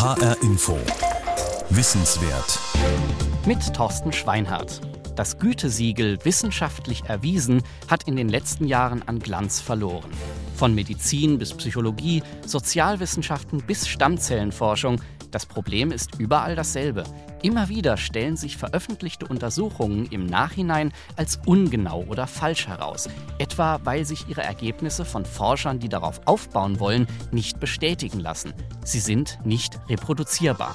[0.00, 0.78] HR Info.
[1.70, 2.60] Wissenswert.
[3.46, 4.80] Mit Thorsten Schweinhardt.
[5.16, 10.12] Das Gütesiegel wissenschaftlich erwiesen hat in den letzten Jahren an Glanz verloren.
[10.54, 15.00] Von Medizin bis Psychologie, Sozialwissenschaften bis Stammzellenforschung
[15.30, 17.04] das Problem ist überall dasselbe.
[17.42, 23.08] Immer wieder stellen sich veröffentlichte Untersuchungen im Nachhinein als ungenau oder falsch heraus,
[23.38, 28.52] etwa weil sich ihre Ergebnisse von Forschern, die darauf aufbauen wollen, nicht bestätigen lassen.
[28.84, 30.74] Sie sind nicht reproduzierbar.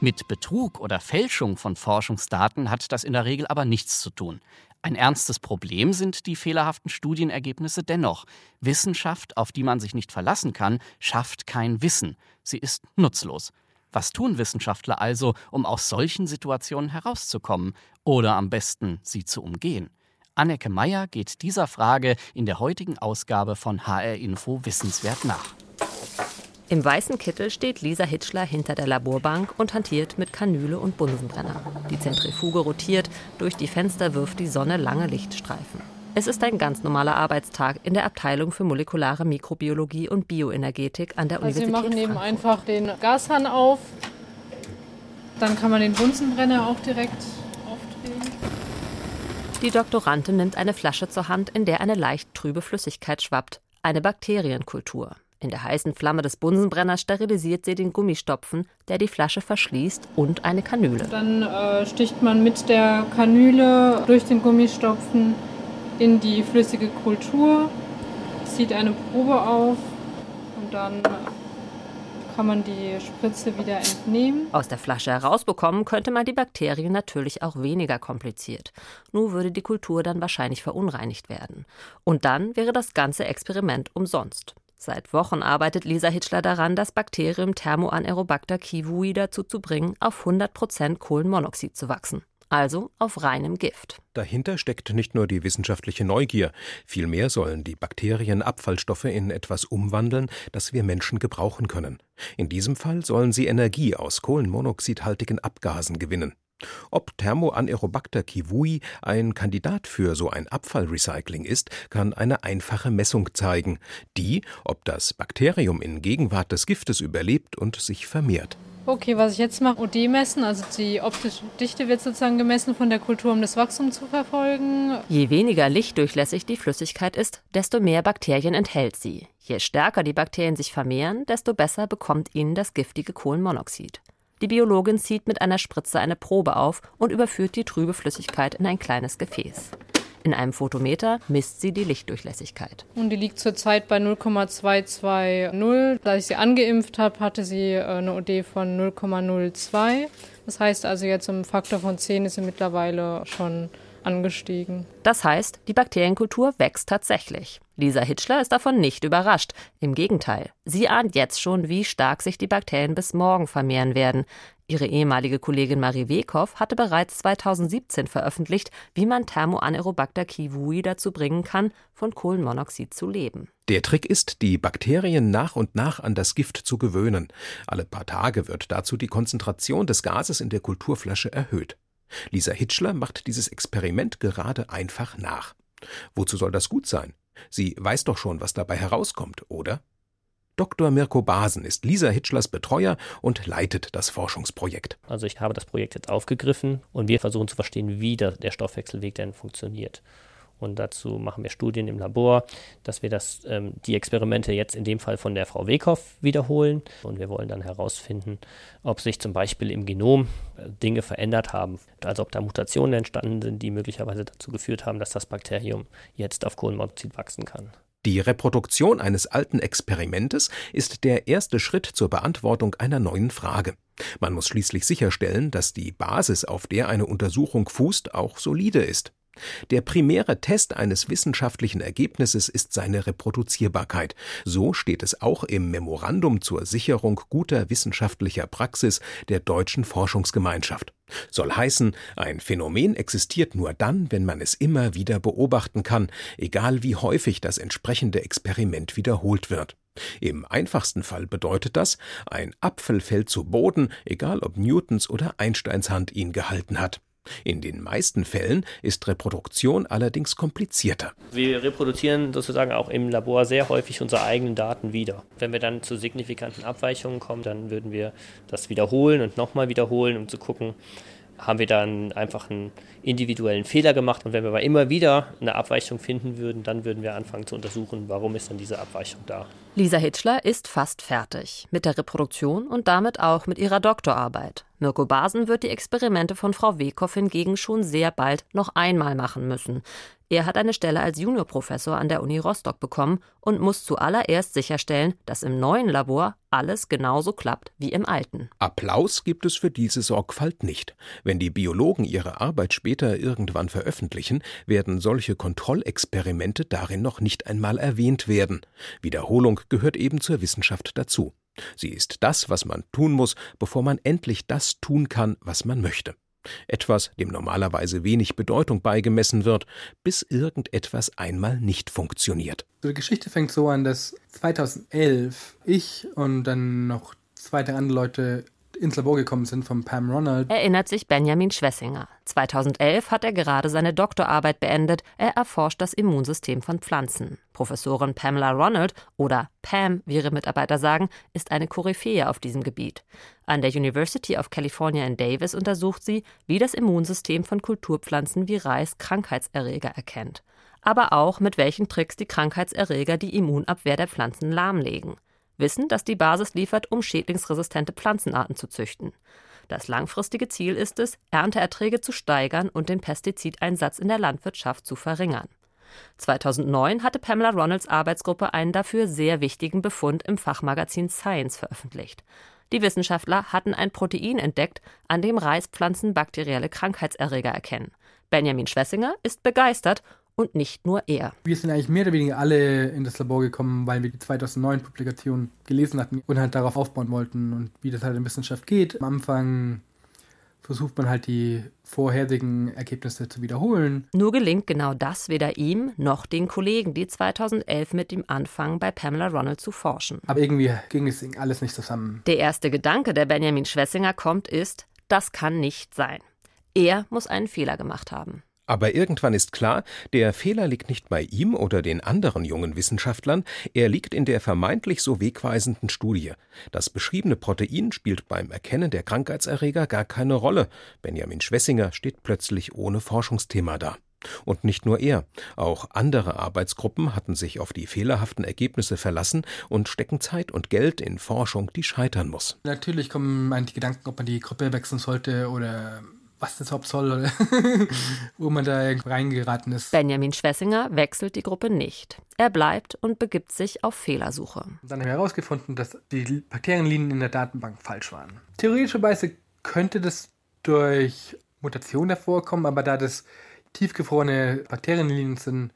[0.00, 4.40] Mit Betrug oder Fälschung von Forschungsdaten hat das in der Regel aber nichts zu tun.
[4.80, 8.24] Ein ernstes Problem sind die fehlerhaften Studienergebnisse dennoch.
[8.60, 12.16] Wissenschaft, auf die man sich nicht verlassen kann, schafft kein Wissen.
[12.42, 13.50] Sie ist nutzlos.
[13.90, 17.74] Was tun Wissenschaftler also, um aus solchen Situationen herauszukommen
[18.04, 19.90] oder am besten sie zu umgehen?
[20.34, 25.57] Anneke Meyer geht dieser Frage in der heutigen Ausgabe von HR Info Wissenswert nach.
[26.70, 31.62] Im weißen Kittel steht Lisa Hitschler hinter der Laborbank und hantiert mit Kanüle und Bunsenbrenner.
[31.90, 35.80] Die Zentrifuge rotiert, durch die Fenster wirft die Sonne lange Lichtstreifen.
[36.14, 41.28] Es ist ein ganz normaler Arbeitstag in der Abteilung für molekulare Mikrobiologie und Bioenergetik an
[41.28, 41.68] der also Universität.
[41.68, 42.50] Wir machen eben Frankfurt.
[42.52, 43.78] einfach den Gashahn auf.
[45.40, 47.22] Dann kann man den Bunsenbrenner auch direkt
[47.64, 48.20] aufdrehen.
[49.62, 53.62] Die Doktorandin nimmt eine Flasche zur Hand, in der eine leicht trübe Flüssigkeit schwappt.
[53.82, 55.16] Eine Bakterienkultur.
[55.40, 60.44] In der heißen Flamme des Bunsenbrenners sterilisiert sie den Gummistopfen, der die Flasche verschließt, und
[60.44, 61.06] eine Kanüle.
[61.08, 65.36] Dann äh, sticht man mit der Kanüle durch den Gummistopfen
[66.00, 67.70] in die flüssige Kultur,
[68.44, 69.76] zieht eine Probe auf
[70.60, 71.02] und dann
[72.34, 74.46] kann man die Spritze wieder entnehmen.
[74.52, 78.72] Aus der Flasche herausbekommen könnte man die Bakterien natürlich auch weniger kompliziert.
[79.12, 81.64] Nur würde die Kultur dann wahrscheinlich verunreinigt werden.
[82.04, 84.54] Und dann wäre das ganze Experiment umsonst.
[84.80, 90.98] Seit Wochen arbeitet Lisa Hitschler daran, das Bakterium Thermoanaerobacter kiwui dazu zu bringen, auf 100%
[90.98, 92.22] Kohlenmonoxid zu wachsen.
[92.48, 93.98] Also auf reinem Gift.
[94.14, 96.52] Dahinter steckt nicht nur die wissenschaftliche Neugier,
[96.86, 101.98] vielmehr sollen die Bakterien Abfallstoffe in etwas umwandeln, das wir Menschen gebrauchen können.
[102.36, 106.34] In diesem Fall sollen sie Energie aus kohlenmonoxidhaltigen Abgasen gewinnen.
[106.90, 113.78] Ob Thermoanaerobacter kiwui ein Kandidat für so ein Abfallrecycling ist, kann eine einfache Messung zeigen,
[114.16, 118.56] die, ob das Bakterium in Gegenwart des Giftes überlebt und sich vermehrt.
[118.88, 122.88] Okay, was ich jetzt mache, OD messen, also die optische Dichte wird sozusagen gemessen von
[122.88, 124.96] der Kultur, um das Wachstum zu verfolgen.
[125.10, 129.28] Je weniger lichtdurchlässig die Flüssigkeit ist, desto mehr Bakterien enthält sie.
[129.40, 134.00] Je stärker die Bakterien sich vermehren, desto besser bekommt ihnen das giftige Kohlenmonoxid.
[134.40, 138.66] Die Biologin zieht mit einer Spritze eine Probe auf und überführt die trübe Flüssigkeit in
[138.66, 139.70] ein kleines Gefäß.
[140.24, 142.84] In einem Photometer misst sie die Lichtdurchlässigkeit.
[142.94, 146.00] Und die liegt zurzeit bei 0,220.
[146.04, 150.08] Da ich sie angeimpft habe, hatte sie äh, eine OD von 0,02.
[150.44, 153.70] Das heißt also jetzt im Faktor von 10 ist sie mittlerweile schon
[154.08, 154.86] angestiegen.
[155.02, 157.60] Das heißt, die Bakterienkultur wächst tatsächlich.
[157.76, 159.52] Lisa Hitschler ist davon nicht überrascht.
[159.78, 164.24] Im Gegenteil, sie ahnt jetzt schon, wie stark sich die Bakterien bis morgen vermehren werden.
[164.66, 171.42] Ihre ehemalige Kollegin Marie Wekhoff hatte bereits 2017 veröffentlicht, wie man Thermoanaerobacter kiwui dazu bringen
[171.42, 173.48] kann, von Kohlenmonoxid zu leben.
[173.68, 177.28] Der Trick ist, die Bakterien nach und nach an das Gift zu gewöhnen.
[177.66, 181.78] Alle paar Tage wird dazu die Konzentration des Gases in der Kulturflasche erhöht.
[182.30, 185.54] Lisa Hitschler macht dieses Experiment gerade einfach nach.
[186.14, 187.14] Wozu soll das gut sein?
[187.50, 189.80] Sie weiß doch schon, was dabei herauskommt, oder?
[190.56, 190.90] Dr.
[190.90, 194.98] Mirko Basen ist Lisa Hitschlers Betreuer und leitet das Forschungsprojekt.
[195.06, 198.50] Also ich habe das Projekt jetzt aufgegriffen und wir versuchen zu verstehen, wie der, der
[198.50, 200.02] Stoffwechselweg denn funktioniert.
[200.58, 202.44] Und dazu machen wir Studien im Labor,
[202.82, 206.82] dass wir das, ähm, die Experimente jetzt in dem Fall von der Frau Wekhoff wiederholen.
[207.02, 208.38] Und wir wollen dann herausfinden,
[208.82, 211.78] ob sich zum Beispiel im Genom äh, Dinge verändert haben.
[212.04, 216.44] Also ob da Mutationen entstanden sind, die möglicherweise dazu geführt haben, dass das Bakterium jetzt
[216.44, 217.70] auf Kohlenmonoxid wachsen kann.
[218.06, 223.74] Die Reproduktion eines alten Experimentes ist der erste Schritt zur Beantwortung einer neuen Frage.
[224.20, 229.12] Man muss schließlich sicherstellen, dass die Basis, auf der eine Untersuchung fußt, auch solide ist.
[229.70, 234.14] Der primäre Test eines wissenschaftlichen Ergebnisses ist seine Reproduzierbarkeit.
[234.44, 240.92] So steht es auch im Memorandum zur Sicherung guter wissenschaftlicher Praxis der deutschen Forschungsgemeinschaft.
[241.30, 246.82] Soll heißen, ein Phänomen existiert nur dann, wenn man es immer wieder beobachten kann, egal
[246.82, 249.76] wie häufig das entsprechende Experiment wiederholt wird.
[250.20, 255.90] Im einfachsten Fall bedeutet das, ein Apfel fällt zu Boden, egal ob Newtons oder Einsteins
[255.90, 257.00] Hand ihn gehalten hat.
[257.44, 261.12] In den meisten Fällen ist Reproduktion allerdings komplizierter.
[261.32, 265.22] Wir reproduzieren sozusagen auch im Labor sehr häufig unsere eigenen Daten wieder.
[265.38, 268.12] Wenn wir dann zu signifikanten Abweichungen kommen, dann würden wir
[268.48, 270.74] das wiederholen und nochmal wiederholen, um zu gucken,
[271.38, 274.26] haben wir dann einfach einen individuellen Fehler gemacht.
[274.26, 277.54] Und wenn wir aber immer wieder eine Abweichung finden würden, dann würden wir anfangen zu
[277.54, 279.46] untersuchen, warum ist denn diese Abweichung da.
[279.74, 284.64] Lisa Hitschler ist fast fertig mit der Reproduktion und damit auch mit ihrer Doktorarbeit.
[284.80, 289.48] Mirko Basen wird die Experimente von Frau Wekow hingegen schon sehr bald noch einmal machen
[289.48, 289.82] müssen.
[290.30, 295.14] Er hat eine Stelle als Juniorprofessor an der Uni Rostock bekommen und muss zuallererst sicherstellen,
[295.24, 298.50] dass im neuen Labor alles genauso klappt wie im alten.
[298.58, 300.94] Applaus gibt es für diese Sorgfalt nicht.
[301.24, 307.78] Wenn die Biologen ihre Arbeit später irgendwann veröffentlichen, werden solche Kontrollexperimente darin noch nicht einmal
[307.78, 308.60] erwähnt werden.
[309.00, 311.32] Wiederholung gehört eben zur Wissenschaft dazu.
[311.74, 315.80] Sie ist das, was man tun muss, bevor man endlich das tun kann, was man
[315.80, 316.14] möchte.
[316.66, 319.66] Etwas, dem normalerweise wenig Bedeutung beigemessen wird,
[320.04, 322.66] bis irgendetwas einmal nicht funktioniert.
[322.84, 328.44] Die Geschichte fängt so an, dass 2011 ich und dann noch zwei andere Leute
[328.78, 330.50] ins Labor gekommen sind von Pam Ronald.
[330.50, 332.08] Erinnert sich Benjamin Schwessinger.
[332.24, 335.02] 2011 hat er gerade seine Doktorarbeit beendet.
[335.16, 337.38] Er erforscht das Immunsystem von Pflanzen.
[337.52, 343.04] Professorin Pamela Ronald oder Pam, wie ihre Mitarbeiter sagen, ist eine Koryphäe auf diesem Gebiet.
[343.46, 348.56] An der University of California in Davis untersucht sie, wie das Immunsystem von Kulturpflanzen wie
[348.56, 350.42] Reis Krankheitserreger erkennt.
[350.80, 355.16] Aber auch, mit welchen Tricks die Krankheitserreger die Immunabwehr der Pflanzen lahmlegen.
[355.58, 359.12] Wissen, dass die Basis liefert, um schädlingsresistente Pflanzenarten zu züchten.
[359.68, 364.96] Das langfristige Ziel ist es, Ernteerträge zu steigern und den Pestizideinsatz in der Landwirtschaft zu
[364.96, 365.48] verringern.
[366.18, 372.24] 2009 hatte Pamela Ronalds Arbeitsgruppe einen dafür sehr wichtigen Befund im Fachmagazin Science veröffentlicht.
[372.72, 377.92] Die Wissenschaftler hatten ein Protein entdeckt, an dem Reispflanzen bakterielle Krankheitserreger erkennen.
[378.30, 380.02] Benjamin Schwessinger ist begeistert
[380.38, 381.32] und nicht nur er.
[381.44, 384.80] Wir sind eigentlich mehr oder weniger alle in das Labor gekommen, weil wir die 2009
[384.80, 389.02] Publikation gelesen hatten und halt darauf aufbauen wollten und wie das halt in Wissenschaft geht.
[389.02, 389.80] Am Anfang
[390.62, 394.06] versucht man halt die vorherigen Ergebnisse zu wiederholen.
[394.12, 398.92] Nur gelingt genau das weder ihm noch den Kollegen, die 2011 mit ihm anfangen, bei
[398.92, 400.20] Pamela Ronald zu forschen.
[400.26, 402.22] Aber irgendwie ging es alles nicht zusammen.
[402.26, 406.20] Der erste Gedanke, der Benjamin Schwessinger kommt, ist, das kann nicht sein.
[406.74, 408.42] Er muss einen Fehler gemacht haben.
[408.68, 409.82] Aber irgendwann ist klar,
[410.12, 414.42] der Fehler liegt nicht bei ihm oder den anderen jungen Wissenschaftlern, er liegt in der
[414.42, 416.32] vermeintlich so wegweisenden Studie.
[416.70, 420.68] Das beschriebene Protein spielt beim Erkennen der Krankheitserreger gar keine Rolle.
[421.00, 423.96] Benjamin Schwessinger steht plötzlich ohne Forschungsthema da.
[424.44, 425.24] Und nicht nur er,
[425.56, 431.00] auch andere Arbeitsgruppen hatten sich auf die fehlerhaften Ergebnisse verlassen und stecken Zeit und Geld
[431.00, 432.58] in Forschung, die scheitern muss.
[432.64, 436.02] Natürlich kommen die Gedanken, ob man die Gruppe wechseln sollte oder
[436.40, 437.30] was das überhaupt soll oder
[438.38, 439.90] wo man da reingeraten ist.
[439.90, 442.20] Benjamin Schwessinger wechselt die Gruppe nicht.
[442.36, 444.64] Er bleibt und begibt sich auf Fehlersuche.
[444.82, 448.40] Dann haben wir herausgefunden, dass die Bakterienlinien in der Datenbank falsch waren.
[448.56, 449.32] Theoretischerweise
[449.62, 450.30] könnte das
[450.62, 453.24] durch Mutation hervorkommen, aber da das
[453.72, 455.72] tiefgefrorene Bakterienlinien sind,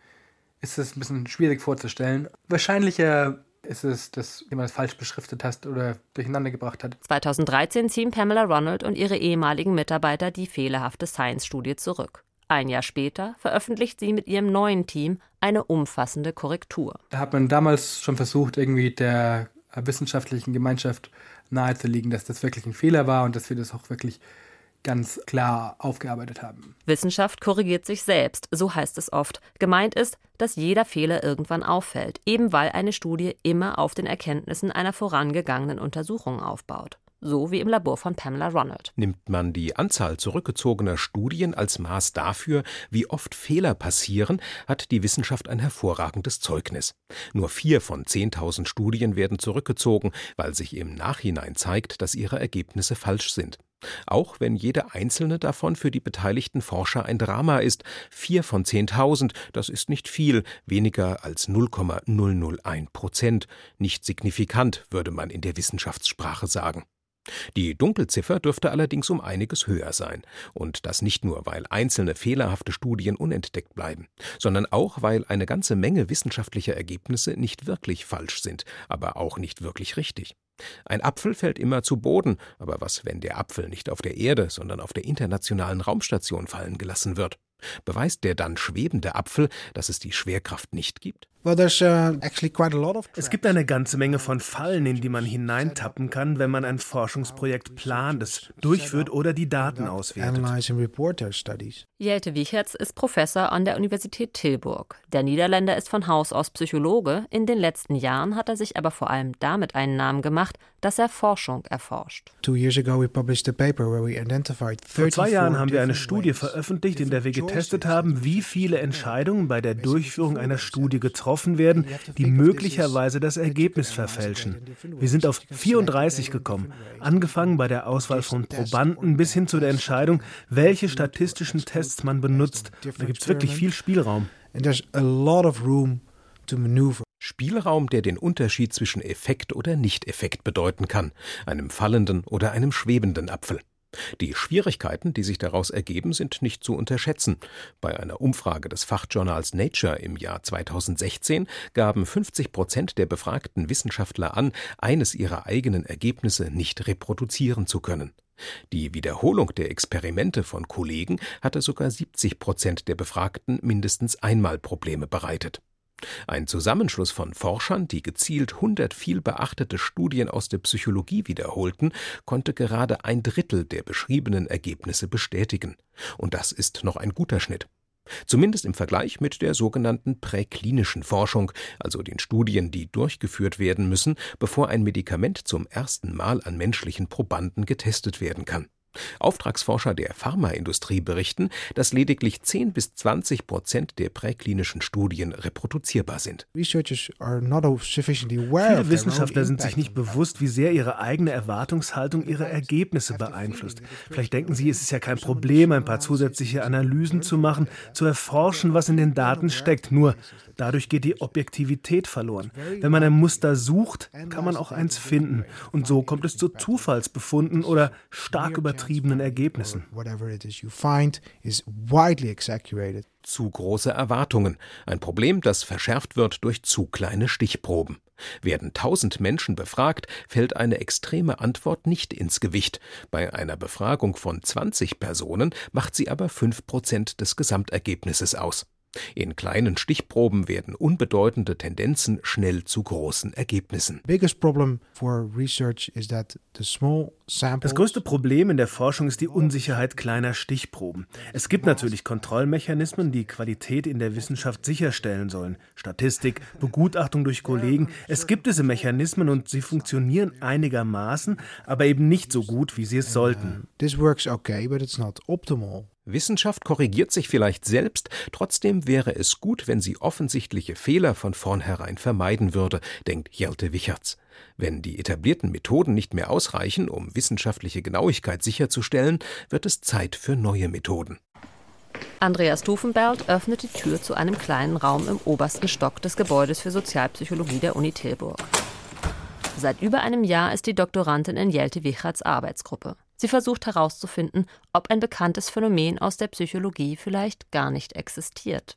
[0.61, 2.29] ist es ein bisschen schwierig vorzustellen.
[2.49, 6.97] Wahrscheinlicher ist es, dass jemand es falsch beschriftet hat oder durcheinander gebracht hat.
[7.03, 12.25] 2013 ziehen Pamela Ronald und ihre ehemaligen Mitarbeiter die fehlerhafte Science-Studie zurück.
[12.49, 16.99] Ein Jahr später veröffentlicht sie mit ihrem neuen Team eine umfassende Korrektur.
[17.11, 21.11] Da hat man damals schon versucht, irgendwie der wissenschaftlichen Gemeinschaft
[21.51, 24.21] nahezulegen, dass das wirklich ein Fehler war und dass wir das auch wirklich
[24.83, 26.75] ganz klar aufgearbeitet haben.
[26.87, 29.41] Wissenschaft korrigiert sich selbst, so heißt es oft.
[29.59, 34.71] Gemeint ist, dass jeder Fehler irgendwann auffällt, eben weil eine Studie immer auf den Erkenntnissen
[34.71, 36.99] einer vorangegangenen Untersuchung aufbaut.
[37.25, 38.93] So wie im Labor von Pamela Ronald.
[38.97, 45.05] Nimmt man die Anzahl zurückgezogener Studien als Maß dafür, wie oft Fehler passieren, hat die
[45.05, 46.95] Wissenschaft ein hervorragendes Zeugnis.
[47.33, 52.97] Nur vier von 10.000 Studien werden zurückgezogen, weil sich im Nachhinein zeigt, dass ihre Ergebnisse
[52.97, 53.57] falsch sind.
[54.07, 57.85] Auch wenn jede einzelne davon für die beteiligten Forscher ein Drama ist.
[58.11, 63.47] Vier von 10.000, das ist nicht viel, weniger als 0,001 Prozent.
[63.79, 66.85] Nicht signifikant, würde man in der Wissenschaftssprache sagen.
[67.57, 70.23] Die Dunkelziffer dürfte allerdings um einiges höher sein.
[70.55, 75.77] Und das nicht nur, weil einzelne fehlerhafte Studien unentdeckt bleiben, sondern auch, weil eine ganze
[75.77, 80.35] Menge wissenschaftlicher Ergebnisse nicht wirklich falsch sind, aber auch nicht wirklich richtig.
[80.85, 84.51] Ein Apfel fällt immer zu Boden, aber was, wenn der Apfel nicht auf der Erde,
[84.51, 87.39] sondern auf der internationalen Raumstation fallen gelassen wird?
[87.85, 91.29] Beweist der dann schwebende Apfel, dass es die Schwerkraft nicht gibt?
[91.45, 91.57] Uh,
[93.17, 96.79] es gibt eine ganze Menge von Fallen, in die man hineintappen kann, wenn man ein
[96.79, 100.41] Forschungsprojekt plant, es durchführt oder die Daten auswertet.
[101.99, 105.01] Jelte Wichertz ist Professor an der Universität Tilburg.
[105.13, 107.27] Der Niederländer ist von Haus aus Psychologe.
[107.31, 110.99] In den letzten Jahren hat er sich aber vor allem damit einen Namen gemacht, dass
[110.99, 112.31] er Forschung erforscht.
[112.45, 112.57] Vor
[115.11, 119.49] zwei Jahren haben wir eine Studie veröffentlicht, in der wir getestet haben, wie viele Entscheidungen
[119.49, 121.87] bei der Durchführung einer Studie getroffen werden,
[122.19, 124.63] die möglicherweise das Ergebnis verfälschen.
[124.99, 129.71] Wir sind auf 34 gekommen, angefangen bei der Auswahl von Probanden bis hin zu der
[129.71, 132.71] Entscheidung, welche statistischen Tests man benutzt.
[132.99, 134.29] Da gibt es wirklich viel Spielraum.
[134.55, 136.01] And there's a lot of room
[136.47, 137.05] to maneuver.
[137.19, 141.13] Spielraum, der den Unterschied zwischen Effekt oder Nicht-Effekt bedeuten kann,
[141.47, 143.61] einem fallenden oder einem schwebenden Apfel.
[144.21, 147.37] Die Schwierigkeiten, die sich daraus ergeben, sind nicht zu unterschätzen.
[147.81, 154.37] Bei einer Umfrage des Fachjournals Nature im Jahr 2016 gaben 50 Prozent der befragten Wissenschaftler
[154.37, 158.13] an, eines ihrer eigenen Ergebnisse nicht reproduzieren zu können.
[158.73, 165.07] Die Wiederholung der Experimente von Kollegen hatte sogar 70 Prozent der Befragten mindestens einmal Probleme
[165.07, 165.61] bereitet.
[166.27, 171.93] Ein Zusammenschluss von Forschern, die gezielt hundert vielbeachtete Studien aus der Psychologie wiederholten,
[172.25, 175.77] konnte gerade ein Drittel der beschriebenen Ergebnisse bestätigen.
[176.19, 177.69] Und das ist noch ein guter Schnitt.
[178.27, 184.17] Zumindest im Vergleich mit der sogenannten präklinischen Forschung, also den Studien, die durchgeführt werden müssen,
[184.39, 188.69] bevor ein Medikament zum ersten Mal an menschlichen Probanden getestet werden kann.
[189.19, 196.47] Auftragsforscher der Pharmaindustrie berichten, dass lediglich 10 bis 20 Prozent der präklinischen Studien reproduzierbar sind.
[198.69, 203.83] Viele Wissenschaftler sind sich nicht bewusst, wie sehr ihre eigene Erwartungshaltung ihre Ergebnisse beeinflusst.
[204.11, 208.05] Vielleicht denken sie, es ist ja kein Problem, ein paar zusätzliche Analysen zu machen, zu
[208.05, 209.93] erforschen, was in den Daten steckt.
[209.93, 210.17] Nur
[210.57, 212.51] Dadurch geht die Objektivität verloren.
[212.81, 215.45] Wenn man ein Muster sucht, kann man auch eins finden.
[215.73, 218.82] Und so kommt es zu Zufallsbefunden oder stark übertriebenen
[219.21, 219.85] Ergebnissen.
[223.23, 224.59] Zu große Erwartungen.
[224.87, 227.99] Ein Problem, das verschärft wird durch zu kleine Stichproben.
[228.41, 232.81] Werden tausend Menschen befragt, fällt eine extreme Antwort nicht ins Gewicht.
[233.11, 238.67] Bei einer Befragung von 20 Personen macht sie aber fünf Prozent des Gesamtergebnisses aus.
[239.15, 244.03] In kleinen Stichproben werden unbedeutende Tendenzen schnell zu großen Ergebnissen.
[247.61, 251.07] Das größte Problem in der Forschung ist die Unsicherheit kleiner Stichproben.
[251.33, 255.57] Es gibt natürlich Kontrollmechanismen, die Qualität in der Wissenschaft sicherstellen sollen.
[255.75, 257.89] Statistik, Begutachtung durch Kollegen.
[258.09, 262.99] Es gibt diese Mechanismen und sie funktionieren einigermaßen, aber eben nicht so gut, wie sie
[262.99, 263.69] es sollten.
[263.79, 265.87] This works okay, but it's not optimal.
[266.05, 271.97] Wissenschaft korrigiert sich vielleicht selbst, trotzdem wäre es gut, wenn sie offensichtliche Fehler von vornherein
[271.97, 274.17] vermeiden würde, denkt Jelte Wichertz.
[274.57, 280.35] Wenn die etablierten Methoden nicht mehr ausreichen, um wissenschaftliche Genauigkeit sicherzustellen, wird es Zeit für
[280.35, 281.19] neue Methoden.
[282.19, 286.71] Andreas Stufenberg öffnet die Tür zu einem kleinen Raum im obersten Stock des Gebäudes für
[286.71, 288.39] Sozialpsychologie der Uni Tilburg.
[289.57, 292.97] Seit über einem Jahr ist die Doktorandin in Jelte Wichertz Arbeitsgruppe.
[293.23, 298.77] Sie versucht herauszufinden, ob ein bekanntes Phänomen aus der Psychologie vielleicht gar nicht existiert.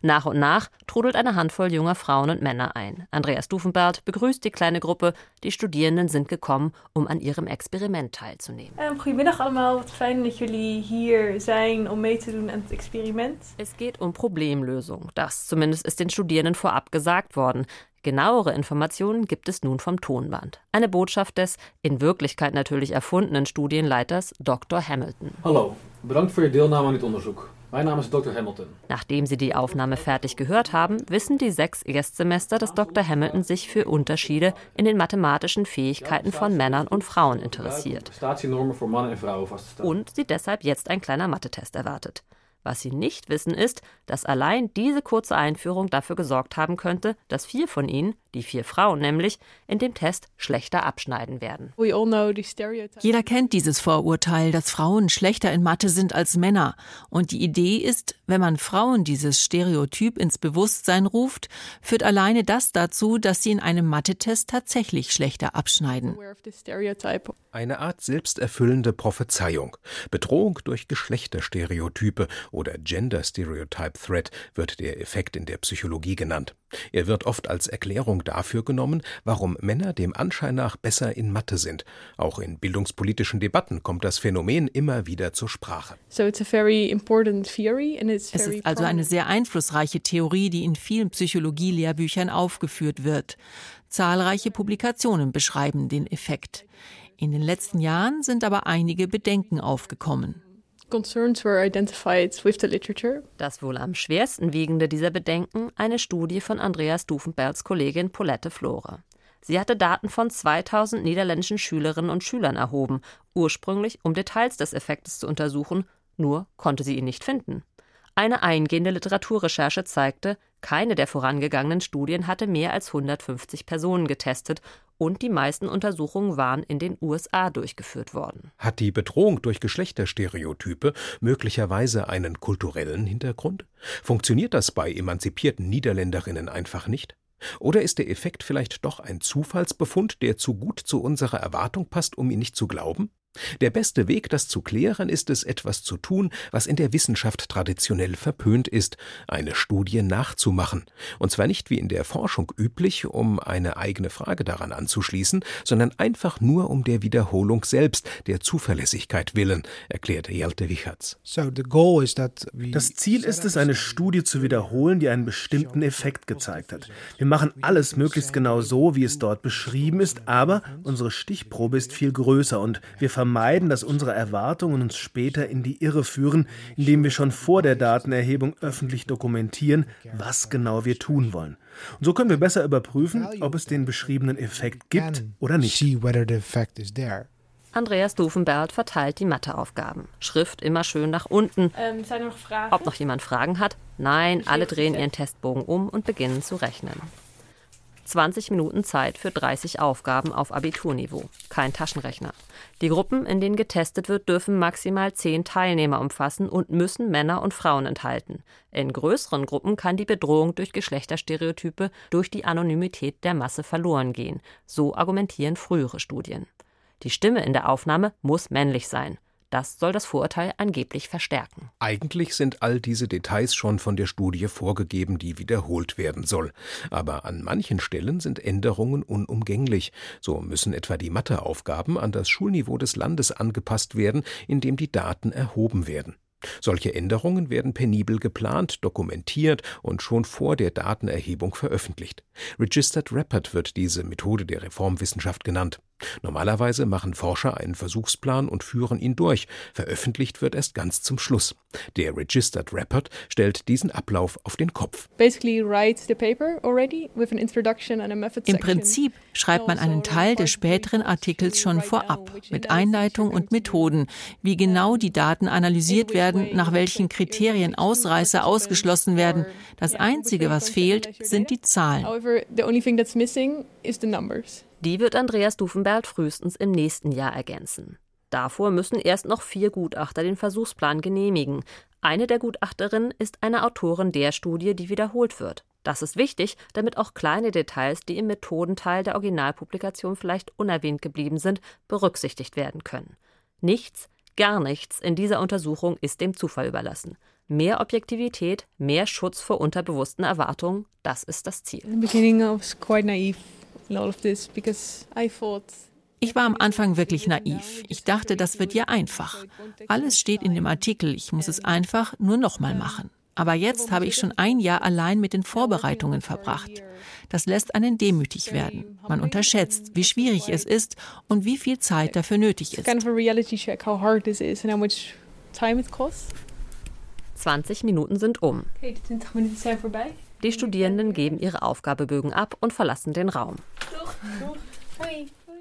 [0.00, 3.06] Nach und nach trudelt eine Handvoll junger Frauen und Männer ein.
[3.10, 5.12] Andreas Stufenbart begrüßt die kleine Gruppe.
[5.44, 8.72] Die Studierenden sind gekommen, um an ihrem Experiment teilzunehmen.
[8.78, 9.76] Ähm, goedemiddag allemaal.
[9.76, 13.44] Wat fijn dat jullie hier zijn om mee te doen aan het experiment.
[13.58, 15.10] Es geht um Problemlösung.
[15.14, 17.66] Das zumindest ist den Studierenden vorab gesagt worden.
[18.04, 20.60] Genauere Informationen gibt es nun vom Tonband.
[20.72, 24.88] Eine Botschaft des in Wirklichkeit natürlich erfundenen Studienleiters Dr.
[24.88, 25.30] Hamilton.
[25.44, 27.48] Hallo, bedankt für Ihre Deelnahme an dit onderzoek.
[27.70, 28.34] Mein Name ist Dr.
[28.34, 28.66] Hamilton.
[28.88, 33.06] Nachdem sie die Aufnahme fertig gehört haben, wissen die sechs Erstsemester, dass Dr.
[33.06, 38.10] Hamilton sich für Unterschiede in den mathematischen Fähigkeiten von Männern und Frauen interessiert.
[39.78, 42.24] Und sie deshalb jetzt ein kleiner Mathetest erwartet.
[42.62, 47.46] Was sie nicht wissen ist, dass allein diese kurze Einführung dafür gesorgt haben könnte, dass
[47.46, 51.72] vier von ihnen, die vier Frauen nämlich, in dem Test schlechter abschneiden werden.
[53.00, 56.76] Jeder kennt dieses Vorurteil, dass Frauen schlechter in Mathe sind als Männer.
[57.10, 61.48] Und die Idee ist, wenn man Frauen dieses Stereotyp ins Bewusstsein ruft,
[61.80, 66.16] führt alleine das dazu, dass sie in einem Mathetest tatsächlich schlechter abschneiden.
[67.50, 69.76] Eine Art selbsterfüllende Prophezeiung.
[70.10, 76.54] Bedrohung durch Geschlechterstereotype oder Gender Stereotype Threat wird der Effekt in der Psychologie genannt.
[76.92, 81.58] Er wird oft als Erklärung dafür genommen, warum Männer dem Anschein nach besser in Mathe
[81.58, 81.84] sind.
[82.16, 85.96] Auch in bildungspolitischen Debatten kommt das Phänomen immer wieder zur Sprache.
[88.34, 93.36] es ist also eine sehr einflussreiche Theorie, die in vielen Psychologie-Lehrbüchern aufgeführt wird.
[93.88, 96.66] Zahlreiche Publikationen beschreiben den Effekt.
[97.16, 100.42] In den letzten Jahren sind aber einige Bedenken aufgekommen.
[103.38, 109.02] Das wohl am schwersten wiegende dieser Bedenken eine Studie von Andreas Dufenbergs Kollegin Paulette Flore.
[109.40, 113.00] Sie hatte Daten von 2000 niederländischen Schülerinnen und Schülern erhoben,
[113.34, 117.62] ursprünglich um Details des Effektes zu untersuchen, nur konnte sie ihn nicht finden.
[118.14, 124.62] Eine eingehende Literaturrecherche zeigte, keine der vorangegangenen Studien hatte mehr als 150 Personen getestet
[124.96, 128.52] und die meisten Untersuchungen waren in den USA durchgeführt worden.
[128.56, 133.66] Hat die Bedrohung durch Geschlechterstereotype möglicherweise einen kulturellen Hintergrund?
[134.02, 137.14] Funktioniert das bei emanzipierten Niederländerinnen einfach nicht?
[137.58, 142.16] Oder ist der Effekt vielleicht doch ein Zufallsbefund, der zu gut zu unserer Erwartung passt,
[142.16, 143.10] um ihn nicht zu glauben?
[143.60, 147.48] Der beste Weg, das zu klären, ist es, etwas zu tun, was in der Wissenschaft
[147.48, 148.96] traditionell verpönt ist,
[149.26, 150.84] eine Studie nachzumachen.
[151.18, 155.92] Und zwar nicht wie in der Forschung üblich, um eine eigene Frage daran anzuschließen, sondern
[155.96, 161.16] einfach nur um der Wiederholung selbst, der Zuverlässigkeit willen, erklärte Jelte Wichertz.
[162.72, 166.88] Das Ziel ist es, eine Studie zu wiederholen, die einen bestimmten Effekt gezeigt hat.
[167.16, 171.92] Wir machen alles möglichst genau so, wie es dort beschrieben ist, aber unsere Stichprobe ist
[171.92, 177.04] viel größer und wir vermeiden, dass unsere Erwartungen uns später in die Irre führen, indem
[177.04, 181.56] wir schon vor der Datenerhebung öffentlich dokumentieren, was genau wir tun wollen.
[182.00, 185.80] Und so können wir besser überprüfen, ob es den beschriebenen Effekt gibt oder nicht.
[187.70, 190.08] Andreas Dufenberg verteilt die Matheaufgaben.
[190.18, 191.72] Schrift immer schön nach unten.
[191.78, 193.76] Ähm, noch Ob noch jemand Fragen hat?
[193.98, 197.00] Nein, alle drehen ihren Testbogen um und beginnen zu rechnen.
[198.04, 201.28] 20 Minuten Zeit für 30 Aufgaben auf Abiturniveau.
[201.48, 202.34] Kein Taschenrechner.
[202.82, 207.54] Die Gruppen, in denen getestet wird, dürfen maximal 10 Teilnehmer umfassen und müssen Männer und
[207.54, 208.42] Frauen enthalten.
[208.72, 214.42] In größeren Gruppen kann die Bedrohung durch Geschlechterstereotype durch die Anonymität der Masse verloren gehen.
[214.66, 216.48] So argumentieren frühere Studien.
[217.04, 219.16] Die Stimme in der Aufnahme muss männlich sein.
[219.52, 221.70] Das soll das Vorurteil angeblich verstärken.
[221.78, 226.54] Eigentlich sind all diese Details schon von der Studie vorgegeben, die wiederholt werden soll.
[226.88, 229.92] Aber an manchen Stellen sind Änderungen unumgänglich.
[230.22, 234.90] So müssen etwa die Matheaufgaben an das Schulniveau des Landes angepasst werden, in dem die
[234.90, 236.16] Daten erhoben werden.
[236.60, 242.22] Solche Änderungen werden penibel geplant, dokumentiert und schon vor der Datenerhebung veröffentlicht.
[242.58, 245.80] Registered Rapid wird diese Methode der Reformwissenschaft genannt.
[246.22, 249.46] Normalerweise machen Forscher einen Versuchsplan und führen ihn durch.
[249.72, 251.54] Veröffentlicht wird erst ganz zum Schluss.
[251.96, 255.08] Der Registered Rapid stellt diesen Ablauf auf den Kopf.
[258.44, 264.06] Im Prinzip schreibt man einen Teil des späteren Artikels schon vorab, mit Einleitung und Methoden,
[264.42, 269.46] wie genau die Daten analysiert werden, nach welchen Kriterien Ausreißer ausgeschlossen werden.
[269.76, 272.06] Das Einzige, was fehlt, sind die Zahlen.
[274.80, 277.98] Die wird Andreas Dufenberg frühestens im nächsten Jahr ergänzen.
[278.30, 281.62] Davor müssen erst noch vier Gutachter den Versuchsplan genehmigen.
[282.00, 285.64] Eine der Gutachterinnen ist eine Autorin der Studie, die wiederholt wird.
[285.84, 291.38] Das ist wichtig, damit auch kleine Details, die im Methodenteil der Originalpublikation vielleicht unerwähnt geblieben
[291.38, 293.16] sind, berücksichtigt werden können.
[293.60, 297.16] Nichts, gar nichts in dieser Untersuchung ist dem Zufall überlassen.
[297.48, 301.82] Mehr Objektivität, mehr Schutz vor unterbewussten Erwartungen, das ist das Ziel.
[306.20, 307.82] Ich war am Anfang wirklich naiv.
[307.88, 309.44] Ich dachte, das wird ja einfach.
[309.88, 313.10] Alles steht in dem Artikel, ich muss es einfach nur nochmal machen.
[313.34, 316.70] Aber jetzt habe ich schon ein Jahr allein mit den Vorbereitungen verbracht.
[317.32, 318.98] Das lässt einen demütig werden.
[319.08, 320.96] Man unterschätzt, wie schwierig es ist
[321.28, 322.86] und wie viel Zeit dafür nötig ist.
[327.36, 328.64] 20 Minuten sind um.
[330.42, 333.56] Die Studierenden geben ihre Aufgabebögen ab und verlassen den Raum.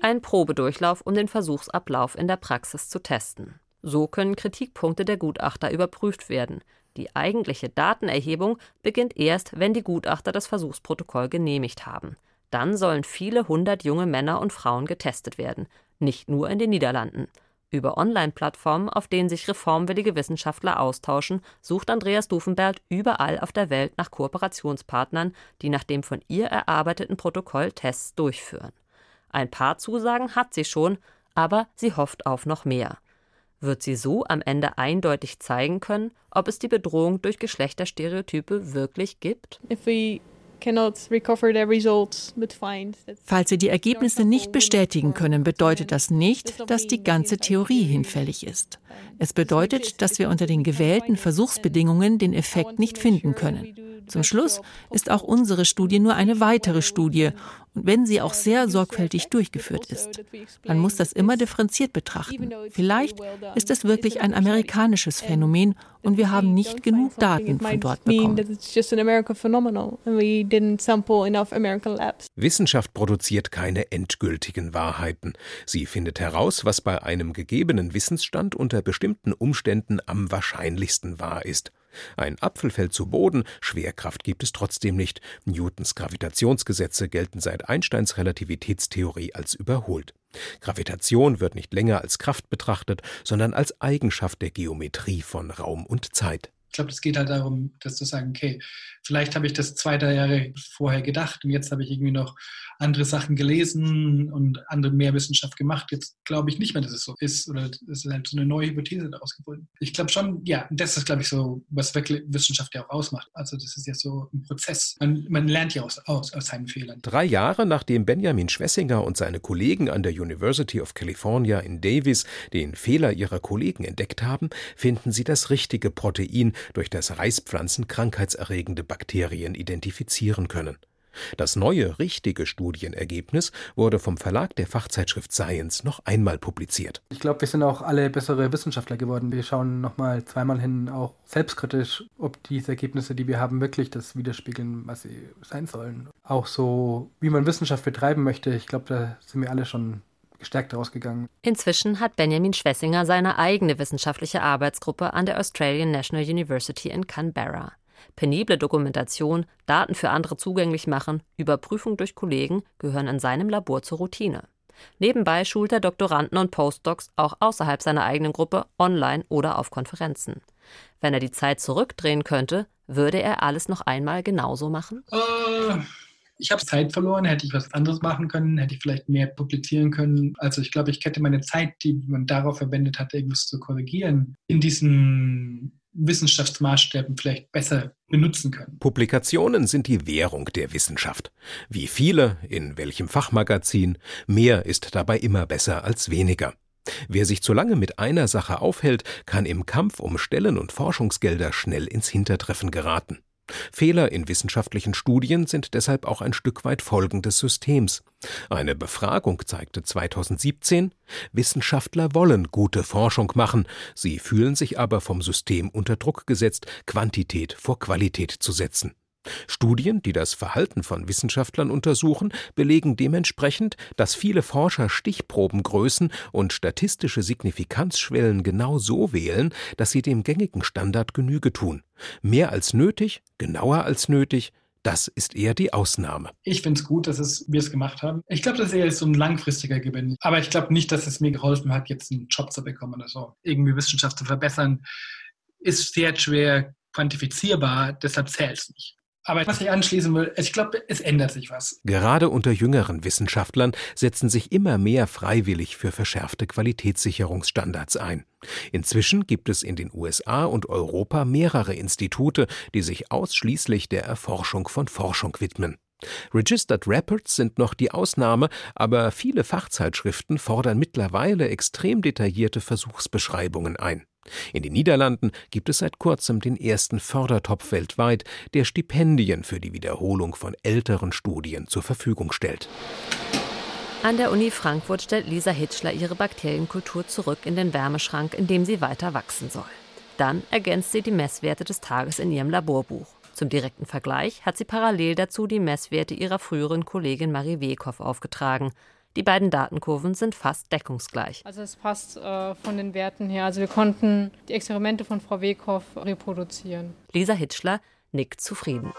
[0.01, 3.61] Ein Probedurchlauf, um den Versuchsablauf in der Praxis zu testen.
[3.81, 6.59] So können Kritikpunkte der Gutachter überprüft werden.
[6.97, 12.17] Die eigentliche Datenerhebung beginnt erst, wenn die Gutachter das Versuchsprotokoll genehmigt haben.
[12.49, 15.67] Dann sollen viele hundert junge Männer und Frauen getestet werden,
[15.99, 17.27] nicht nur in den Niederlanden.
[17.69, 23.97] Über Online-Plattformen, auf denen sich reformwillige Wissenschaftler austauschen, sucht Andreas Dufenberg überall auf der Welt
[23.97, 28.73] nach Kooperationspartnern, die nach dem von ihr erarbeiteten Protokoll Tests durchführen.
[29.29, 30.97] Ein paar Zusagen hat sie schon,
[31.33, 32.97] aber sie hofft auf noch mehr.
[33.61, 39.19] Wird sie so am Ende eindeutig zeigen können, ob es die Bedrohung durch Geschlechterstereotype wirklich
[39.19, 39.61] gibt?
[43.23, 48.45] Falls wir die Ergebnisse nicht bestätigen können, bedeutet das nicht, dass die ganze Theorie hinfällig
[48.45, 48.79] ist.
[49.19, 53.75] Es bedeutet, dass wir unter den gewählten Versuchsbedingungen den Effekt nicht finden können.
[54.07, 57.31] Zum Schluss ist auch unsere Studie nur eine weitere Studie
[57.73, 60.21] und wenn sie auch sehr sorgfältig durchgeführt ist.
[60.65, 62.51] Man muss das immer differenziert betrachten.
[62.69, 63.17] Vielleicht
[63.55, 68.37] ist es wirklich ein amerikanisches Phänomen und wir haben nicht genug Daten von dort bekommen.
[72.35, 75.33] Wissenschaft produziert keine endgültigen Wahrheiten.
[75.65, 81.71] Sie findet heraus, was bei einem gegebenen Wissensstand unter bestimmten Umständen am wahrscheinlichsten wahr ist.
[82.15, 85.21] Ein Apfel fällt zu Boden, Schwerkraft gibt es trotzdem nicht.
[85.45, 90.13] Newtons Gravitationsgesetze gelten seit Einsteins Relativitätstheorie als überholt.
[90.61, 96.15] Gravitation wird nicht länger als Kraft betrachtet, sondern als Eigenschaft der Geometrie von Raum und
[96.15, 96.51] Zeit.
[96.67, 98.61] Ich glaube, es geht halt darum, dass zu sagen, okay,
[99.03, 102.37] vielleicht habe ich das zwei, drei Jahre vorher gedacht und jetzt habe ich irgendwie noch
[102.81, 105.87] andere Sachen gelesen und andere mehr Wissenschaft gemacht.
[105.91, 108.45] Jetzt glaube ich nicht mehr, dass es so ist oder es ist halt so eine
[108.45, 109.67] neue Hypothese daraus gefunden.
[109.79, 113.29] Ich glaube schon, ja, das ist, glaube ich, so, was Wissenschaft ja auch ausmacht.
[113.33, 114.95] Also das ist ja so ein Prozess.
[114.99, 116.99] Man, man lernt ja aus, aus, aus seinen Fehlern.
[117.01, 122.25] Drei Jahre nachdem Benjamin Schwessinger und seine Kollegen an der University of California in Davis
[122.53, 128.83] den Fehler ihrer Kollegen entdeckt haben, finden sie das richtige Protein, durch das Reispflanzen krankheitserregende
[128.83, 130.77] Bakterien identifizieren können.
[131.37, 137.01] Das neue, richtige Studienergebnis wurde vom Verlag der Fachzeitschrift Science noch einmal publiziert.
[137.09, 139.31] Ich glaube, wir sind auch alle bessere Wissenschaftler geworden.
[139.31, 144.15] Wir schauen nochmal zweimal hin, auch selbstkritisch, ob diese Ergebnisse, die wir haben, wirklich das
[144.15, 146.09] widerspiegeln, was sie sein sollen.
[146.23, 148.53] Auch so, wie man Wissenschaft betreiben möchte.
[148.53, 150.01] Ich glaube, da sind wir alle schon
[150.41, 151.29] gestärkt rausgegangen.
[151.43, 157.73] Inzwischen hat Benjamin Schwessinger seine eigene wissenschaftliche Arbeitsgruppe an der Australian National University in Canberra.
[158.15, 163.99] Penible Dokumentation, Daten für andere zugänglich machen, Überprüfung durch Kollegen gehören in seinem Labor zur
[163.99, 164.43] Routine.
[164.99, 170.41] Nebenbei schult er Doktoranden und Postdocs auch außerhalb seiner eigenen Gruppe online oder auf Konferenzen.
[170.99, 175.03] Wenn er die Zeit zurückdrehen könnte, würde er alles noch einmal genauso machen?
[175.11, 175.81] Uh
[176.41, 179.91] ich habe Zeit verloren, hätte ich was anderes machen können, hätte ich vielleicht mehr publizieren
[179.91, 180.33] können.
[180.39, 184.35] Also ich glaube, ich hätte meine Zeit, die man darauf verwendet hat, irgendwas zu korrigieren,
[184.47, 188.79] in diesen Wissenschaftsmaßstäben vielleicht besser benutzen können.
[188.79, 191.31] Publikationen sind die Währung der Wissenschaft.
[191.69, 196.53] Wie viele, in welchem Fachmagazin, mehr ist dabei immer besser als weniger.
[197.07, 201.53] Wer sich zu lange mit einer Sache aufhält, kann im Kampf um Stellen und Forschungsgelder
[201.53, 203.19] schnell ins Hintertreffen geraten.
[203.71, 208.03] Fehler in wissenschaftlichen Studien sind deshalb auch ein Stück weit Folgen des Systems.
[208.49, 210.93] Eine Befragung zeigte 2017,
[211.31, 217.53] Wissenschaftler wollen gute Forschung machen, sie fühlen sich aber vom System unter Druck gesetzt, Quantität
[217.53, 218.93] vor Qualität zu setzen.
[219.47, 227.23] Studien, die das Verhalten von Wissenschaftlern untersuchen, belegen dementsprechend, dass viele Forscher Stichprobengrößen und statistische
[227.23, 231.83] Signifikanzschwellen genau so wählen, dass sie dem gängigen Standard Genüge tun.
[232.21, 234.53] Mehr als nötig, genauer als nötig,
[234.83, 236.31] das ist eher die Ausnahme.
[236.43, 238.23] Ich finde es gut, dass es, wir es gemacht haben.
[238.27, 240.17] Ich glaube, das ist eher so ein langfristiger Gewinn.
[240.21, 243.07] Aber ich glaube nicht, dass es mir geholfen hat, jetzt einen Job zu bekommen oder
[243.07, 243.35] so.
[243.43, 244.83] Irgendwie Wissenschaft zu verbessern,
[245.59, 248.97] ist sehr schwer quantifizierbar, deshalb zählt es nicht.
[249.23, 251.79] Aber was ich anschließen will, ich glaube, es ändert sich was.
[251.83, 258.25] Gerade unter jüngeren Wissenschaftlern setzen sich immer mehr freiwillig für verschärfte Qualitätssicherungsstandards ein.
[258.71, 264.67] Inzwischen gibt es in den USA und Europa mehrere Institute, die sich ausschließlich der Erforschung
[264.67, 265.77] von Forschung widmen.
[266.33, 274.05] Registered Reports sind noch die Ausnahme, aber viele Fachzeitschriften fordern mittlerweile extrem detaillierte Versuchsbeschreibungen ein.
[274.53, 279.73] In den Niederlanden gibt es seit kurzem den ersten Fördertopf weltweit, der Stipendien für die
[279.73, 282.69] Wiederholung von älteren Studien zur Verfügung stellt.
[284.03, 288.65] An der Uni Frankfurt stellt Lisa Hitschler ihre Bakterienkultur zurück in den Wärmeschrank, in dem
[288.65, 289.63] sie weiter wachsen soll.
[290.17, 293.07] Dann ergänzt sie die Messwerte des Tages in ihrem Laborbuch.
[293.33, 298.71] Zum direkten Vergleich hat sie parallel dazu die Messwerte ihrer früheren Kollegin Marie Wekhoff aufgetragen.
[299.17, 301.41] Die beiden Datenkurven sind fast deckungsgleich.
[301.45, 303.45] Also es passt äh, von den Werten her.
[303.45, 306.93] Also wir konnten die Experimente von Frau Weghoff reproduzieren.
[307.11, 307.81] Lisa Hitschler
[308.13, 308.93] nickt zufrieden.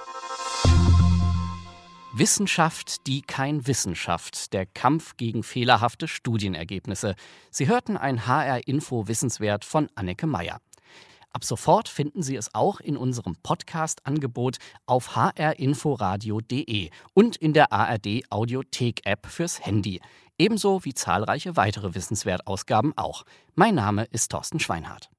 [2.14, 4.53] Wissenschaft, die kein Wissenschaft.
[4.53, 7.14] Der Kampf gegen fehlerhafte Studienergebnisse.
[7.51, 10.61] Sie hörten ein HR-Info-Wissenswert von Anneke Meyer.
[11.35, 18.23] Ab sofort finden Sie es auch in unserem Podcast-Angebot auf hrinforadio.de und in der ARD
[18.31, 20.01] Audiothek-App fürs Handy.
[20.38, 23.25] Ebenso wie zahlreiche weitere Wissenswertausgaben auch.
[23.55, 25.12] Mein Name ist Thorsten Schweinhardt.